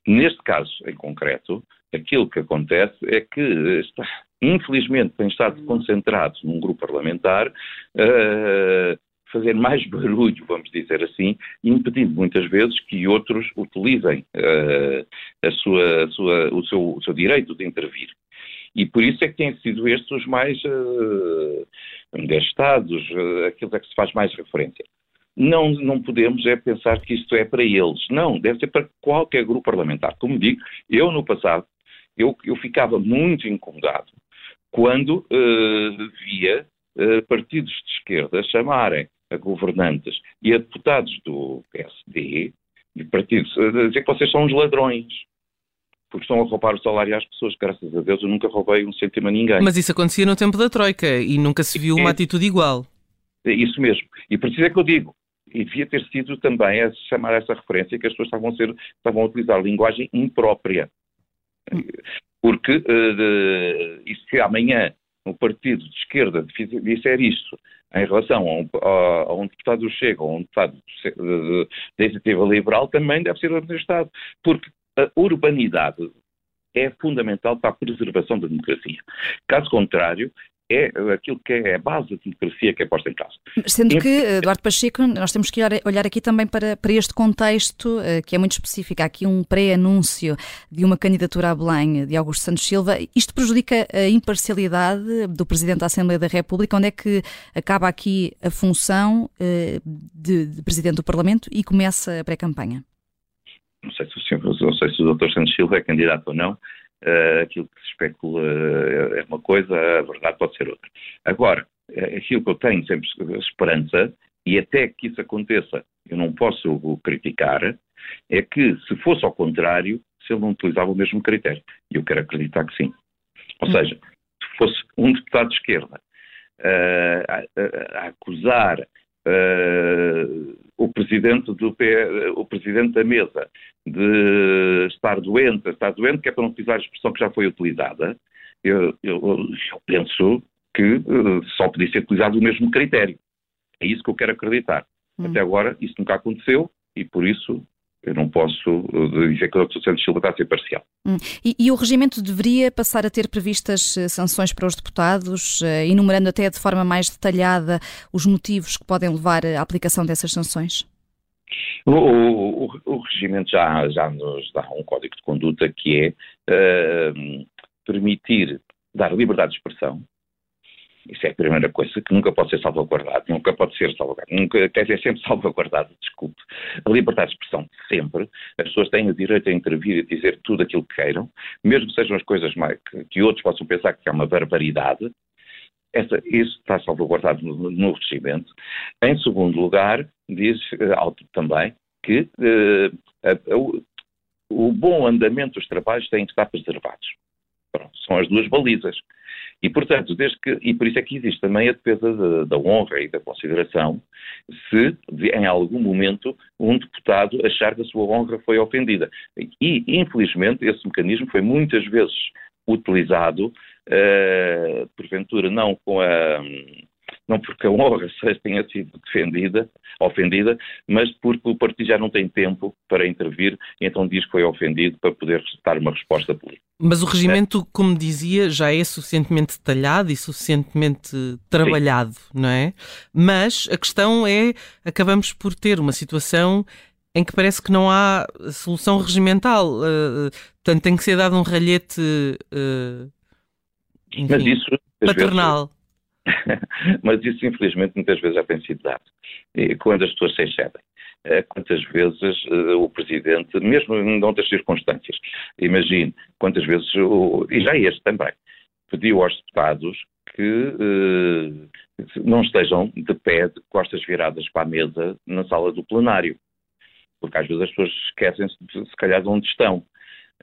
Neste 0.06 0.40
caso 0.42 0.72
em 0.86 0.94
concreto, 0.94 1.62
aquilo 1.92 2.28
que 2.28 2.38
acontece 2.38 2.96
é 3.06 3.20
que, 3.20 3.40
está, 3.80 4.06
infelizmente, 4.40 5.14
tem 5.16 5.26
estado 5.26 5.62
concentrado 5.64 6.38
num 6.44 6.60
grupo 6.60 6.86
parlamentar 6.86 7.48
uh, 7.48 8.98
fazer 9.32 9.54
mais 9.54 9.84
barulho, 9.90 10.44
vamos 10.46 10.70
dizer 10.70 11.02
assim, 11.02 11.36
impedindo 11.62 12.14
muitas 12.14 12.48
vezes 12.48 12.78
que 12.86 13.06
outros 13.08 13.50
utilizem 13.56 14.24
uh, 14.36 15.06
a 15.42 15.50
sua, 15.50 16.04
a 16.04 16.08
sua, 16.08 16.54
o, 16.54 16.64
seu, 16.66 16.96
o, 16.96 17.02
seu, 17.02 17.12
direito 17.12 17.54
de 17.54 17.66
intervir. 17.66 18.08
E 18.74 18.86
por 18.86 19.02
isso 19.02 19.24
é 19.24 19.28
que 19.28 19.36
têm 19.36 19.56
sido 19.58 19.88
estes 19.88 20.10
os 20.10 20.26
mais 20.26 20.62
uh, 20.64 21.66
gastados, 22.26 23.02
uh, 23.10 23.46
aqueles 23.46 23.74
a 23.74 23.80
que 23.80 23.88
se 23.88 23.94
faz 23.94 24.12
mais 24.12 24.32
referência 24.34 24.84
não, 25.36 25.70
não 25.70 26.00
podemos 26.00 26.46
é 26.46 26.56
pensar 26.56 27.00
que 27.00 27.14
isto 27.14 27.34
é 27.34 27.44
para 27.44 27.62
eles. 27.62 28.06
Não, 28.10 28.38
deve 28.38 28.58
ser 28.58 28.68
para 28.68 28.88
qualquer 29.00 29.44
grupo 29.44 29.62
parlamentar. 29.62 30.16
Como 30.18 30.38
digo, 30.38 30.60
eu 30.88 31.10
no 31.10 31.24
passado, 31.24 31.66
eu, 32.16 32.34
eu 32.44 32.56
ficava 32.56 32.98
muito 32.98 33.46
incomodado 33.46 34.10
quando 34.70 35.18
uh, 35.18 36.10
via 36.24 36.66
uh, 36.96 37.22
partidos 37.28 37.72
de 37.72 37.92
esquerda 37.98 38.42
chamarem 38.44 39.08
a 39.30 39.36
governantes 39.36 40.14
e 40.42 40.54
a 40.54 40.58
deputados 40.58 41.12
do 41.24 41.62
PSD 41.72 42.52
de 42.94 43.04
partidos, 43.04 43.54
uh, 43.56 43.88
dizer 43.88 44.04
que 44.04 44.12
vocês 44.12 44.30
são 44.30 44.44
uns 44.44 44.52
ladrões 44.52 45.06
porque 46.10 46.24
estão 46.24 46.40
a 46.40 46.44
roubar 46.44 46.74
o 46.74 46.82
salário 46.82 47.16
às 47.16 47.24
pessoas. 47.26 47.54
Graças 47.60 47.94
a 47.94 48.00
Deus 48.00 48.22
eu 48.22 48.28
nunca 48.28 48.48
roubei 48.48 48.86
um 48.86 48.92
cêntimo 48.92 49.28
a 49.28 49.30
ninguém. 49.30 49.60
Mas 49.60 49.76
isso 49.76 49.92
acontecia 49.92 50.24
no 50.24 50.36
tempo 50.36 50.56
da 50.56 50.70
Troika 50.70 51.06
e 51.06 51.36
nunca 51.36 51.62
se 51.62 51.78
viu 51.78 51.96
uma 51.96 52.10
é. 52.10 52.12
atitude 52.12 52.46
igual. 52.46 52.86
É 53.44 53.52
isso 53.52 53.80
mesmo. 53.80 54.06
E 54.30 54.38
por 54.38 54.48
isso 54.48 54.62
é 54.62 54.70
que 54.70 54.78
eu 54.78 54.82
digo, 54.82 55.14
e 55.56 55.64
devia 55.64 55.86
ter 55.86 56.04
sido 56.08 56.36
também 56.36 56.82
a 56.82 56.92
chamar 57.08 57.32
essa 57.32 57.54
referência 57.54 57.98
que 57.98 58.06
as 58.06 58.12
pessoas 58.12 58.28
estavam 58.28 58.50
a, 58.50 58.56
ser, 58.56 58.76
estavam 58.98 59.22
a 59.22 59.26
utilizar 59.26 59.62
linguagem 59.62 60.08
imprópria. 60.12 60.90
Porque 62.42 62.76
uh, 62.76 64.02
e 64.06 64.14
se 64.28 64.38
amanhã 64.38 64.92
um 65.24 65.32
partido 65.32 65.82
de 65.82 65.96
esquerda 65.96 66.46
disser 66.82 67.20
isto 67.20 67.58
em 67.94 68.04
relação 68.04 68.46
a 68.46 68.52
um, 68.52 68.68
a, 68.82 69.30
a 69.30 69.34
um 69.34 69.46
deputado 69.46 69.80
do 69.80 69.90
Chega 69.90 70.22
ou 70.22 70.30
a 70.30 70.34
um 70.34 70.40
deputado 70.40 70.76
da 71.98 72.04
iniciativa 72.04 72.44
liberal, 72.44 72.88
também 72.88 73.22
deve 73.22 73.38
ser 73.38 73.52
administrado. 73.52 74.10
Porque 74.44 74.70
a 74.98 75.10
urbanidade 75.16 76.10
é 76.74 76.90
fundamental 77.00 77.56
para 77.56 77.70
a 77.70 77.72
preservação 77.72 78.38
da 78.38 78.46
democracia. 78.46 78.98
Caso 79.48 79.70
contrário, 79.70 80.30
é 80.70 80.90
aquilo 81.12 81.38
que 81.44 81.52
é 81.52 81.76
a 81.76 81.78
base 81.78 82.10
da 82.10 82.16
democracia 82.24 82.74
que 82.74 82.82
é 82.82 82.86
posta 82.86 83.08
em 83.08 83.14
causa. 83.14 83.34
Sendo 83.66 83.98
que, 83.98 84.08
Eduardo 84.08 84.62
Pacheco, 84.62 85.06
nós 85.06 85.32
temos 85.32 85.50
que 85.50 85.60
olhar 85.84 86.06
aqui 86.06 86.20
também 86.20 86.46
para, 86.46 86.76
para 86.76 86.92
este 86.92 87.14
contexto 87.14 88.00
eh, 88.00 88.20
que 88.22 88.34
é 88.34 88.38
muito 88.38 88.52
específico. 88.52 89.00
Há 89.02 89.06
aqui 89.06 89.26
um 89.26 89.44
pré-anúncio 89.44 90.36
de 90.70 90.84
uma 90.84 90.96
candidatura 90.96 91.50
a 91.50 91.54
Belém 91.54 92.06
de 92.06 92.16
Augusto 92.16 92.42
Santos 92.42 92.66
Silva. 92.66 92.96
Isto 93.14 93.32
prejudica 93.32 93.86
a 93.92 94.08
imparcialidade 94.08 95.26
do 95.28 95.46
Presidente 95.46 95.78
da 95.78 95.86
Assembleia 95.86 96.18
da 96.18 96.26
República, 96.26 96.76
onde 96.76 96.88
é 96.88 96.90
que 96.90 97.22
acaba 97.54 97.86
aqui 97.86 98.32
a 98.42 98.50
função 98.50 99.30
eh, 99.38 99.80
de, 99.84 100.46
de 100.46 100.62
Presidente 100.62 100.96
do 100.96 101.04
Parlamento 101.04 101.48
e 101.52 101.62
começa 101.62 102.20
a 102.20 102.24
pré-campanha? 102.24 102.82
Não 103.84 103.92
sei, 103.92 104.06
se 104.06 104.34
o, 104.34 104.38
não 104.38 104.72
sei 104.72 104.90
se 104.90 105.02
o 105.02 105.14
Dr. 105.14 105.30
Santos 105.30 105.54
Silva 105.54 105.76
é 105.76 105.80
candidato 105.80 106.24
ou 106.26 106.34
não, 106.34 106.58
Uh, 107.04 107.42
aquilo 107.42 107.68
que 107.68 107.80
se 107.82 107.88
especula 107.90 108.40
uh, 108.40 109.14
é 109.14 109.22
uma 109.24 109.40
coisa, 109.40 109.74
a 109.74 110.02
verdade 110.02 110.38
pode 110.38 110.56
ser 110.56 110.68
outra. 110.68 110.90
Agora, 111.24 111.66
uh, 111.90 112.16
aquilo 112.16 112.42
que 112.42 112.50
eu 112.50 112.54
tenho 112.54 112.86
sempre 112.86 113.08
esperança, 113.38 114.12
e 114.46 114.58
até 114.58 114.88
que 114.88 115.08
isso 115.08 115.20
aconteça, 115.20 115.84
eu 116.08 116.16
não 116.16 116.32
posso 116.32 116.98
criticar, 117.04 117.76
é 118.30 118.42
que 118.42 118.76
se 118.88 118.96
fosse 118.96 119.24
ao 119.24 119.32
contrário, 119.32 120.00
se 120.26 120.32
ele 120.32 120.40
não 120.40 120.50
utilizava 120.50 120.90
o 120.90 120.94
mesmo 120.94 121.22
critério. 121.22 121.62
E 121.92 121.96
eu 121.96 122.04
quero 122.04 122.20
acreditar 122.20 122.64
que 122.64 122.76
sim. 122.76 122.92
Ou 123.60 123.70
seja, 123.70 123.96
se 123.96 124.56
fosse 124.56 124.82
um 124.96 125.12
deputado 125.12 125.48
de 125.48 125.54
esquerda 125.56 126.00
a, 127.28 127.34
a, 127.34 127.98
a 127.98 128.06
acusar 128.08 128.86
uh, 129.26 130.58
o, 130.76 130.92
presidente 130.92 131.52
do 131.54 131.74
P, 131.74 132.30
o 132.36 132.44
presidente 132.44 132.92
da 132.92 133.04
mesa 133.04 133.48
de 133.86 134.86
estar 134.88 135.20
doente, 135.20 135.68
estar 135.68 135.92
doente, 135.92 136.22
que 136.22 136.28
é 136.28 136.32
para 136.32 136.42
não 136.42 136.50
utilizar 136.50 136.76
a 136.76 136.78
expressão 136.78 137.12
que 137.12 137.20
já 137.20 137.30
foi 137.30 137.46
utilizada, 137.46 138.16
eu, 138.62 138.96
eu, 139.02 139.20
eu 139.72 139.82
penso 139.84 140.42
que 140.74 140.96
uh, 140.96 141.44
só 141.56 141.68
podia 141.68 141.90
ser 141.90 141.98
utilizado 141.98 142.38
o 142.38 142.42
mesmo 142.42 142.70
critério. 142.70 143.18
É 143.80 143.86
isso 143.86 144.02
que 144.02 144.10
eu 144.10 144.14
quero 144.14 144.32
acreditar. 144.32 144.86
Hum. 145.18 145.26
Até 145.26 145.40
agora 145.40 145.76
isso 145.80 145.94
nunca 145.98 146.14
aconteceu 146.14 146.70
e 146.94 147.04
por 147.04 147.26
isso 147.26 147.66
eu 148.06 148.14
não 148.14 148.28
posso 148.28 148.70
eh, 148.70 149.28
dizer 149.32 149.50
que 149.50 149.58
a 149.58 149.64
Dr. 149.64 149.80
Santos 149.82 150.04
Silva 150.04 150.20
está 150.20 150.30
a 150.30 150.36
ser 150.36 150.44
parcial. 150.44 150.82
Hum. 151.04 151.16
E, 151.44 151.56
e, 151.58 151.70
o 151.72 151.74
regimento 151.74 152.22
deveria 152.22 152.70
passar 152.70 153.04
a 153.04 153.10
ter 153.10 153.28
previstas 153.28 153.96
eh, 153.96 154.08
sanções 154.08 154.52
para 154.52 154.66
os 154.66 154.76
deputados, 154.76 155.60
eh, 155.62 155.88
enumerando 155.88 156.28
até 156.28 156.48
de 156.48 156.58
forma 156.58 156.84
mais 156.84 157.10
detalhada 157.10 157.80
os 158.12 158.24
motivos 158.24 158.76
que 158.76 158.84
podem 158.84 159.10
levar 159.10 159.44
à 159.44 159.60
aplicação 159.60 160.06
dessas 160.06 160.32
sanções? 160.32 160.88
O, 161.84 161.92
o, 161.92 162.80
o 162.84 162.98
regimento 162.98 163.50
já, 163.50 163.88
já 163.88 164.08
nos 164.08 164.52
dá 164.52 164.68
um 164.70 164.84
código 164.84 165.16
de 165.16 165.22
conduta 165.22 165.68
que 165.68 166.14
é 166.48 167.10
uh, 167.10 167.46
permitir 167.86 168.60
dar 168.94 169.14
liberdade 169.14 169.52
de 169.52 169.58
expressão, 169.58 170.02
isso 171.08 171.26
é 171.26 171.30
a 171.30 171.34
primeira 171.34 171.68
coisa, 171.70 171.92
que 172.00 172.14
nunca 172.14 172.32
pode 172.32 172.50
ser 172.50 172.60
salvaguardado, 172.60 173.24
nunca 173.28 173.52
pode 173.52 173.76
ser 173.76 173.94
salvaguardado, 173.96 174.40
nunca, 174.40 174.68
quer 174.68 174.82
dizer, 174.82 175.00
sempre 175.00 175.22
salvaguardado, 175.22 175.94
desculpe. 176.00 176.40
A 176.84 176.90
liberdade 176.90 177.30
de 177.30 177.34
expressão, 177.34 177.68
sempre. 177.88 178.28
As 178.58 178.68
pessoas 178.68 178.88
têm 178.90 179.08
o 179.08 179.14
direito 179.14 179.48
a 179.48 179.52
intervir 179.52 179.98
e 179.98 180.14
dizer 180.14 180.40
tudo 180.44 180.62
aquilo 180.62 180.84
que 180.84 180.96
queiram, 180.96 181.28
mesmo 181.64 181.88
que 181.88 181.94
sejam 181.94 182.16
as 182.16 182.22
coisas 182.22 182.54
mais, 182.54 182.78
que, 183.10 183.22
outros 183.22 183.42
possam 183.42 183.66
pensar 183.66 183.92
que 183.94 184.08
é 184.08 184.12
uma 184.12 184.26
barbaridade. 184.26 185.10
Essa, 185.92 186.20
isso 186.26 186.58
está 186.58 186.78
salvaguardado 186.80 187.44
no, 187.44 187.70
no 187.70 187.92
regimento. 187.92 188.52
Em 189.02 189.18
segundo 189.18 189.58
lugar, 189.58 190.06
diz 190.28 190.58
uh, 190.72 191.26
também 191.32 191.74
que 192.02 192.28
uh, 192.38 193.56
uh, 193.56 193.84
o 194.50 194.72
bom 194.72 195.06
andamento 195.06 195.58
dos 195.58 195.68
trabalhos 195.68 196.08
tem 196.08 196.24
que 196.24 196.32
estar 196.32 196.46
preservados. 196.46 197.06
Pronto, 197.72 197.96
são 198.06 198.18
as 198.18 198.28
duas 198.28 198.48
balizas. 198.48 198.96
E, 199.62 199.70
portanto, 199.70 200.14
desde 200.14 200.38
que, 200.40 200.58
e 200.62 200.74
por 200.74 200.86
isso 200.86 200.98
é 200.98 201.02
que 201.02 201.16
existe 201.16 201.40
também 201.40 201.68
a 201.68 201.72
defesa 201.72 202.12
de, 202.12 202.48
da 202.48 202.56
honra 202.58 203.00
e 203.00 203.08
da 203.08 203.18
consideração, 203.20 204.00
se 204.68 204.96
em 205.34 205.46
algum 205.46 205.80
momento 205.80 206.36
um 206.60 206.78
deputado 206.78 207.44
achar 207.44 207.74
que 207.74 207.82
a 207.82 207.86
sua 207.86 208.04
honra 208.04 208.38
foi 208.40 208.58
ofendida. 208.58 209.10
E, 209.60 209.84
infelizmente, 209.88 210.64
esse 210.64 210.84
mecanismo 210.86 211.26
foi 211.30 211.40
muitas 211.40 211.84
vezes 211.86 212.14
utilizado, 212.68 213.46
uh, 213.46 214.88
porventura 214.96 215.50
não 215.50 215.76
com 215.84 216.00
a 216.00 216.42
não 217.28 217.40
porque 217.40 217.66
a 217.66 217.70
honra 217.70 218.08
tenha 218.42 218.66
sido 218.68 219.00
defendida, 219.04 219.68
ofendida, 220.00 220.56
mas 220.86 221.10
porque 221.18 221.48
o 221.48 221.56
partido 221.56 221.86
já 221.86 221.98
não 221.98 222.10
tem 222.10 222.28
tempo 222.28 222.74
para 222.88 223.06
intervir, 223.06 223.58
então 223.80 224.06
diz 224.06 224.24
que 224.24 224.30
foi 224.30 224.44
ofendido 224.44 224.98
para 224.98 225.12
poder 225.12 225.42
dar 225.64 225.78
uma 225.78 225.92
resposta 225.92 226.34
política. 226.34 226.65
Mas 226.78 227.02
o 227.02 227.06
regimento, 227.06 227.60
é. 227.60 227.66
como 227.72 227.96
dizia, 227.96 228.50
já 228.50 228.72
é 228.72 228.84
suficientemente 228.84 229.58
detalhado 229.58 230.12
e 230.12 230.16
suficientemente 230.16 231.16
trabalhado, 231.48 232.12
Sim. 232.12 232.30
não 232.34 232.48
é? 232.48 232.74
Mas 233.12 233.66
a 233.72 233.78
questão 233.78 234.26
é, 234.26 234.52
acabamos 234.84 235.32
por 235.32 235.54
ter 235.54 235.80
uma 235.80 235.92
situação 235.92 236.66
em 237.14 237.24
que 237.24 237.32
parece 237.32 237.62
que 237.62 237.72
não 237.72 237.90
há 237.90 238.26
solução 238.52 238.98
regimental. 238.98 239.78
Uh, 239.78 240.30
portanto, 240.62 240.82
tem 240.82 240.96
que 240.96 241.02
ser 241.02 241.16
dado 241.16 241.34
um 241.34 241.40
ralhete 241.40 241.98
uh, 242.52 243.10
enfim, 244.14 244.50
isso, 244.50 244.66
paternal. 245.00 245.70
Mas 247.02 247.24
isso, 247.24 247.44
infelizmente, 247.46 247.92
muitas 247.94 248.20
vezes 248.20 248.36
já 248.36 248.44
tem 248.44 248.60
sido 248.62 248.82
dado. 248.82 249.02
E 249.54 249.76
quando 249.76 250.04
as 250.04 250.10
pessoas 250.12 250.34
se 250.34 250.42
excedem. 250.42 250.82
Eh, 251.24 251.42
quantas 251.42 251.82
vezes 251.86 252.44
uh, 252.44 252.80
o 252.80 252.88
Presidente, 252.88 253.58
mesmo 253.58 253.96
em 253.96 254.22
outras 254.22 254.48
circunstâncias, 254.48 255.16
imagine 255.58 256.14
quantas 256.38 256.64
vezes, 256.64 256.94
o, 256.94 257.46
e 257.50 257.60
já 257.60 257.76
este 257.76 258.00
também, 258.02 258.32
pediu 258.88 259.22
aos 259.22 259.36
deputados 259.36 259.98
que 260.34 260.42
uh, 260.42 261.68
não 262.24 262.42
estejam 262.42 262.92
de 262.94 263.14
pé, 263.14 263.48
de 263.48 263.60
costas 263.68 264.04
viradas 264.06 264.48
para 264.50 264.62
a 264.62 264.66
mesa 264.66 265.16
na 265.26 265.44
sala 265.48 265.72
do 265.72 265.82
plenário. 265.82 266.36
Porque 267.20 267.38
às 267.38 267.48
vezes 267.48 267.62
as 267.62 267.70
pessoas 267.70 267.90
esquecem-se, 268.08 268.56
se 268.72 268.96
calhar, 268.96 269.20
de 269.20 269.28
onde 269.28 269.48
estão. 269.48 269.82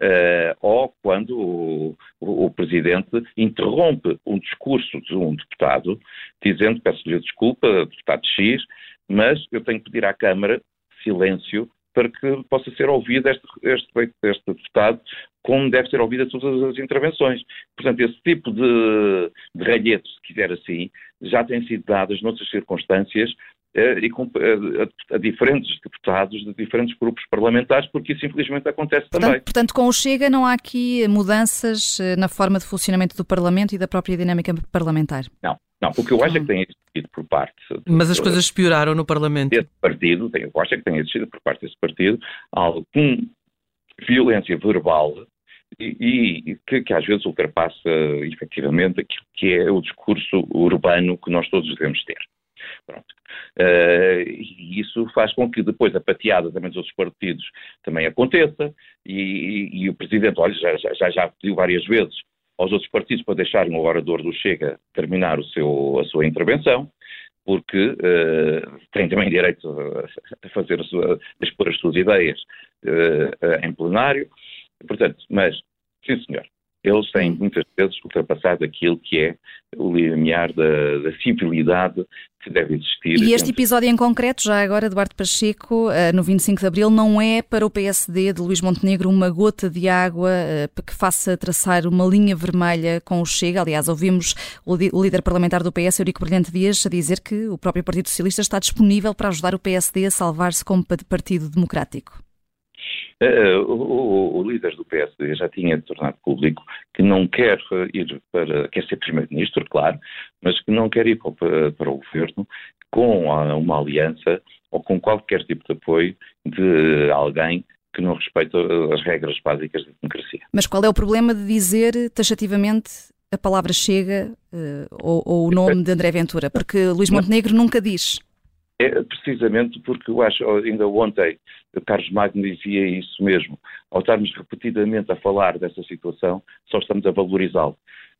Uh, 0.01 0.57
ou 0.59 0.93
quando 1.03 1.39
o, 1.39 1.97
o, 2.19 2.45
o, 2.45 2.49
Presidente 2.51 3.23
interrompe 3.37 4.19
um 4.25 4.39
discurso 4.39 4.99
de 5.01 5.15
um 5.15 5.35
deputado, 5.35 5.99
dizendo, 6.43 6.81
peço-lhe 6.81 7.19
desculpa, 7.19 7.85
deputado 7.85 8.25
X, 8.25 8.63
mas 9.09 9.43
eu 9.51 9.63
tenho 9.63 9.79
que 9.79 9.91
pedir 9.91 10.05
à 10.05 10.13
Câmara 10.13 10.61
silêncio 11.03 11.69
para 11.93 12.09
que 12.09 12.43
possa 12.49 12.71
ser 12.75 12.89
ouvido 12.89 13.29
este, 13.29 13.45
este, 13.61 14.11
este 14.23 14.43
deputado 14.47 14.99
como 15.43 15.69
deve 15.69 15.89
ser 15.89 15.99
ouvida 15.99 16.25
todas 16.27 16.63
as 16.63 16.77
intervenções. 16.77 17.41
Portanto, 17.75 17.99
esse 17.99 18.19
tipo 18.21 18.49
de, 18.49 19.31
de 19.53 19.63
ralhetes, 19.63 20.09
se 20.15 20.21
quiser 20.21 20.51
assim, 20.51 20.89
já 21.21 21.43
tem 21.43 21.61
sido 21.67 21.83
dadas 21.83 22.21
noutras 22.21 22.49
circunstâncias 22.49 23.29
e 23.75 24.09
com, 24.09 24.29
eh, 24.35 24.83
a, 25.11 25.15
a, 25.15 25.17
diferentes 25.17 25.79
deputados 25.83 26.43
de 26.43 26.53
diferentes 26.53 26.95
grupos 26.97 27.23
parlamentares, 27.29 27.89
porque 27.91 28.13
isso 28.13 28.25
infelizmente 28.25 28.67
acontece 28.67 29.09
portanto, 29.09 29.21
também. 29.21 29.41
Portanto, 29.41 29.73
com 29.73 29.87
o 29.87 29.93
Chega 29.93 30.29
não 30.29 30.45
há 30.45 30.53
aqui 30.53 31.07
mudanças 31.07 31.99
eh, 31.99 32.15
na 32.15 32.27
forma 32.27 32.59
de 32.59 32.65
funcionamento 32.65 33.17
do 33.17 33.25
Parlamento 33.25 33.73
e 33.73 33.77
da 33.77 33.87
própria 33.87 34.15
dinâmica 34.15 34.53
parlamentar? 34.71 35.23
Não, 35.41 35.57
não. 35.81 35.89
O 35.97 36.05
que 36.05 36.11
eu 36.11 36.23
acho 36.23 36.37
é 36.37 36.39
que 36.39 36.45
tem 36.45 36.61
existido 36.61 37.09
por 37.11 37.23
parte... 37.23 37.55
Mas 37.87 38.11
as 38.11 38.19
coisas 38.19 38.51
pioraram 38.51 38.93
no 38.93 39.05
Parlamento? 39.05 39.49
Desse 39.49 39.69
partido, 39.81 40.29
eu 40.35 40.51
acho 40.61 40.75
é 40.75 40.77
que 40.77 40.83
tem 40.83 40.97
existido 40.97 41.27
por 41.27 41.41
parte 41.41 41.61
desse 41.61 41.77
partido 41.79 42.19
algum 42.51 43.17
violência 44.07 44.57
verbal 44.57 45.15
e, 45.79 46.51
e 46.51 46.57
que, 46.67 46.81
que, 46.81 46.93
às 46.93 47.05
vezes 47.05 47.25
ultrapassa 47.25 47.89
efetivamente 48.21 49.01
aquilo 49.01 49.25
que 49.33 49.53
é 49.53 49.71
o 49.71 49.81
discurso 49.81 50.47
urbano 50.51 51.17
que 51.17 51.31
nós 51.31 51.49
todos 51.49 51.73
devemos 51.75 52.03
ter. 52.05 52.19
Pronto. 52.85 53.05
Uh, 53.59 54.27
e 54.27 54.79
isso 54.79 55.07
faz 55.13 55.33
com 55.33 55.49
que 55.49 55.63
depois 55.63 55.95
a 55.95 56.01
pateada 56.01 56.51
também 56.51 56.69
dos 56.69 56.77
outros 56.77 56.95
partidos 56.95 57.45
também 57.83 58.05
aconteça 58.05 58.73
e, 59.05 59.21
e, 59.21 59.83
e 59.83 59.89
o 59.89 59.95
Presidente, 59.95 60.39
olha, 60.39 60.53
já, 60.53 60.75
já, 60.93 61.09
já 61.09 61.27
pediu 61.29 61.55
várias 61.55 61.85
vezes 61.85 62.15
aos 62.57 62.71
outros 62.71 62.89
partidos 62.89 63.23
para 63.25 63.35
deixarem 63.35 63.75
o 63.75 63.81
orador 63.81 64.21
do 64.21 64.33
Chega 64.33 64.79
terminar 64.93 65.39
o 65.39 65.43
seu, 65.45 65.99
a 65.99 66.05
sua 66.05 66.25
intervenção, 66.25 66.89
porque 67.45 67.89
uh, 67.89 68.79
tem 68.91 69.09
também 69.09 69.29
direito 69.29 69.69
a 70.43 70.49
fazer 70.49 70.79
a, 70.79 70.83
sua, 70.83 71.15
a 71.15 71.45
expor 71.45 71.69
as 71.69 71.77
suas 71.79 71.95
ideias 71.95 72.39
uh, 72.85 73.65
em 73.65 73.73
plenário. 73.73 74.29
Portanto, 74.87 75.17
mas, 75.29 75.55
sim 76.05 76.21
senhor, 76.23 76.45
eles 76.83 77.09
têm 77.11 77.31
muitas 77.31 77.63
vezes 77.77 77.95
ultrapassado 78.03 78.63
aquilo 78.63 78.97
que 78.97 79.17
é 79.19 79.35
o 79.77 79.95
limiar 79.95 80.53
da, 80.53 80.99
da 80.99 81.17
civilidade 81.19 82.05
que 82.43 82.49
deve 82.49 82.75
existir. 82.75 83.19
E 83.21 83.33
este 83.33 83.51
episódio 83.51 83.87
em 83.87 83.95
concreto, 83.95 84.43
já 84.43 84.61
agora, 84.61 84.87
Eduardo 84.87 85.15
Pacheco, 85.15 85.89
eh, 85.89 86.11
no 86.11 86.21
25 86.21 86.59
de 86.59 86.67
Abril, 86.67 86.89
não 86.89 87.21
é 87.21 87.41
para 87.41 87.65
o 87.65 87.69
PSD 87.69 88.33
de 88.33 88.41
Luís 88.41 88.59
Montenegro 88.59 89.09
uma 89.09 89.29
gota 89.29 89.69
de 89.69 89.87
água 89.87 90.29
eh, 90.29 90.69
que 90.85 90.93
faça 90.93 91.37
traçar 91.37 91.87
uma 91.87 92.05
linha 92.05 92.35
vermelha 92.35 93.01
com 93.01 93.21
o 93.21 93.25
Chega. 93.25 93.61
Aliás, 93.61 93.87
ouvimos 93.87 94.35
o 94.65 94.75
líder 94.75 95.21
parlamentar 95.21 95.63
do 95.63 95.71
PS, 95.71 95.99
Eurico 95.99 96.19
Brilhante 96.19 96.51
Dias, 96.51 96.85
a 96.85 96.89
dizer 96.89 97.21
que 97.21 97.47
o 97.47 97.57
próprio 97.57 97.83
Partido 97.83 98.09
Socialista 98.09 98.41
está 98.41 98.59
disponível 98.59 99.15
para 99.15 99.29
ajudar 99.29 99.55
o 99.55 99.59
PSD 99.59 100.05
a 100.05 100.11
salvar-se 100.11 100.65
como 100.65 100.85
partido 100.85 101.49
democrático. 101.49 102.21
Uh, 103.21 103.61
o, 103.71 104.39
o, 104.39 104.49
líder 104.49 104.75
do 104.75 104.85
PSD 104.85 105.35
já 105.35 105.47
tinha 105.47 105.81
tornado 105.81 106.17
público 106.23 106.63
que 106.93 107.01
não 107.01 107.27
quer 107.27 107.59
ir 107.93 108.21
para, 108.31 108.67
quer 108.69 108.83
ser 108.85 108.97
primeiro-ministro, 108.97 109.65
claro, 109.69 109.99
mas 110.41 110.59
que 110.61 110.71
não 110.71 110.89
quer 110.89 111.07
ir 111.07 111.17
para, 111.17 111.71
para 111.71 111.89
o 111.89 111.97
governo 111.97 112.47
com 112.91 113.25
uma 113.25 113.79
aliança 113.79 114.41
ou 114.71 114.81
com 114.83 114.99
qualquer 114.99 115.43
tipo 115.45 115.63
de 115.65 115.73
apoio 115.73 116.15
de 116.45 117.09
alguém 117.11 117.63
que 117.93 118.01
não 118.01 118.15
respeita 118.15 118.57
as 118.93 119.03
regras 119.03 119.37
básicas 119.43 119.85
da 119.85 119.91
democracia. 120.01 120.41
Mas 120.51 120.67
qual 120.67 120.83
é 120.83 120.89
o 120.89 120.93
problema 120.93 121.33
de 121.33 121.45
dizer 121.45 121.93
taxativamente 122.09 122.89
a 123.31 123.37
palavra 123.37 123.71
chega 123.71 124.33
ou, 125.01 125.23
ou, 125.25 125.47
o 125.47 125.51
nome 125.51 125.83
de 125.83 125.91
André 125.91 126.11
Ventura? 126.11 126.49
Porque 126.49 126.87
Luís 126.87 127.09
Montenegro 127.09 127.53
nunca 127.53 127.79
diz. 127.79 128.19
É 128.79 128.89
precisamente 129.03 129.79
porque 129.81 130.09
eu 130.09 130.21
acho, 130.21 130.47
ainda 130.57 130.87
ontem, 130.87 131.37
Carlos 131.85 132.09
Magno 132.11 132.41
dizia 132.41 132.87
isso 132.87 133.23
mesmo. 133.23 133.57
Ao 133.91 133.99
estarmos 133.99 134.33
repetidamente 134.35 135.11
a 135.11 135.15
falar 135.15 135.57
dessa 135.59 135.81
situação, 135.83 136.41
só 136.69 136.79
estamos 136.79 137.05
a 137.05 137.11
valorizá-lo. 137.11 137.77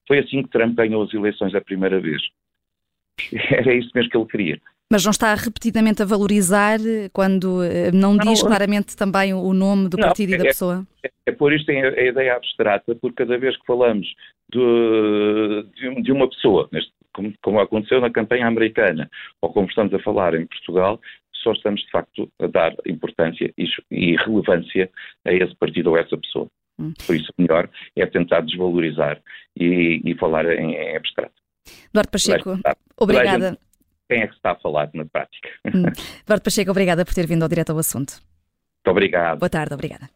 Foi 0.07 0.19
assim 0.19 0.43
que 0.43 0.49
Trump 0.49 0.75
ganhou 0.75 1.03
as 1.03 1.13
eleições 1.13 1.55
a 1.55 1.61
primeira 1.61 1.99
vez. 1.99 2.21
Era 3.51 3.73
isso 3.73 3.89
mesmo 3.93 4.09
que 4.09 4.17
ele 4.17 4.27
queria. 4.27 4.61
Mas 4.91 5.03
não 5.03 5.11
está 5.11 5.33
repetidamente 5.33 6.03
a 6.03 6.05
valorizar 6.05 6.77
quando 7.11 7.63
eh, 7.63 7.91
não, 7.91 8.13
não 8.13 8.31
diz 8.31 8.43
claramente 8.43 8.95
também 8.95 9.33
o 9.33 9.51
nome 9.51 9.89
do 9.89 9.97
não, 9.97 10.07
partido 10.07 10.33
e 10.33 10.37
da 10.37 10.43
é, 10.43 10.47
pessoa? 10.47 10.85
É, 11.03 11.09
é 11.25 11.31
por 11.31 11.51
isso 11.51 11.65
tem 11.65 11.83
a, 11.83 11.89
a, 11.89 12.03
ideia 12.03 12.35
abstrata, 12.35 12.93
porque 12.95 13.23
cada 13.23 13.37
vez 13.39 13.57
que 13.57 13.65
falamos 13.65 14.07
de, 14.51 15.65
de, 15.75 16.01
de 16.03 16.11
uma 16.11 16.29
pessoa, 16.29 16.69
neste 16.71 16.91
como, 17.13 17.33
como 17.41 17.59
aconteceu 17.59 18.01
na 18.01 18.11
campanha 18.11 18.47
americana, 18.47 19.09
ou 19.41 19.51
como 19.51 19.67
estamos 19.67 19.93
a 19.93 19.99
falar 19.99 20.33
em 20.33 20.45
Portugal, 20.45 20.99
só 21.43 21.51
estamos 21.51 21.81
de 21.81 21.91
facto 21.91 22.31
a 22.41 22.47
dar 22.47 22.73
importância 22.85 23.53
e, 23.57 23.65
e 23.91 24.15
relevância 24.15 24.89
a 25.25 25.33
esse 25.33 25.55
partido 25.55 25.89
ou 25.91 25.95
a 25.95 25.99
essa 25.99 26.17
pessoa. 26.17 26.47
Hum. 26.79 26.93
Por 27.05 27.15
isso, 27.15 27.31
melhor 27.37 27.69
é 27.95 28.05
tentar 28.05 28.41
desvalorizar 28.41 29.21
e, 29.55 30.01
e 30.03 30.15
falar 30.15 30.45
em, 30.45 30.73
em, 30.73 30.97
abstrato. 30.97 31.33
Eduardo 31.89 32.11
Pacheco, 32.11 32.59
obrigada. 32.97 33.57
Quem 34.09 34.21
é 34.21 34.27
que 34.27 34.35
está 34.35 34.51
a 34.51 34.55
falar 34.55 34.89
na 34.93 35.05
prática? 35.05 35.49
Hum. 35.65 35.85
Eduardo 36.23 36.43
Pacheco, 36.43 36.71
obrigada 36.71 37.05
por 37.05 37.13
ter 37.13 37.27
vindo 37.27 37.43
ao 37.43 37.49
direto 37.49 37.71
ao 37.71 37.77
assunto. 37.77 38.13
Muito 38.13 38.91
obrigado. 38.91 39.39
Boa 39.39 39.49
tarde, 39.49 39.73
obrigada. 39.73 40.09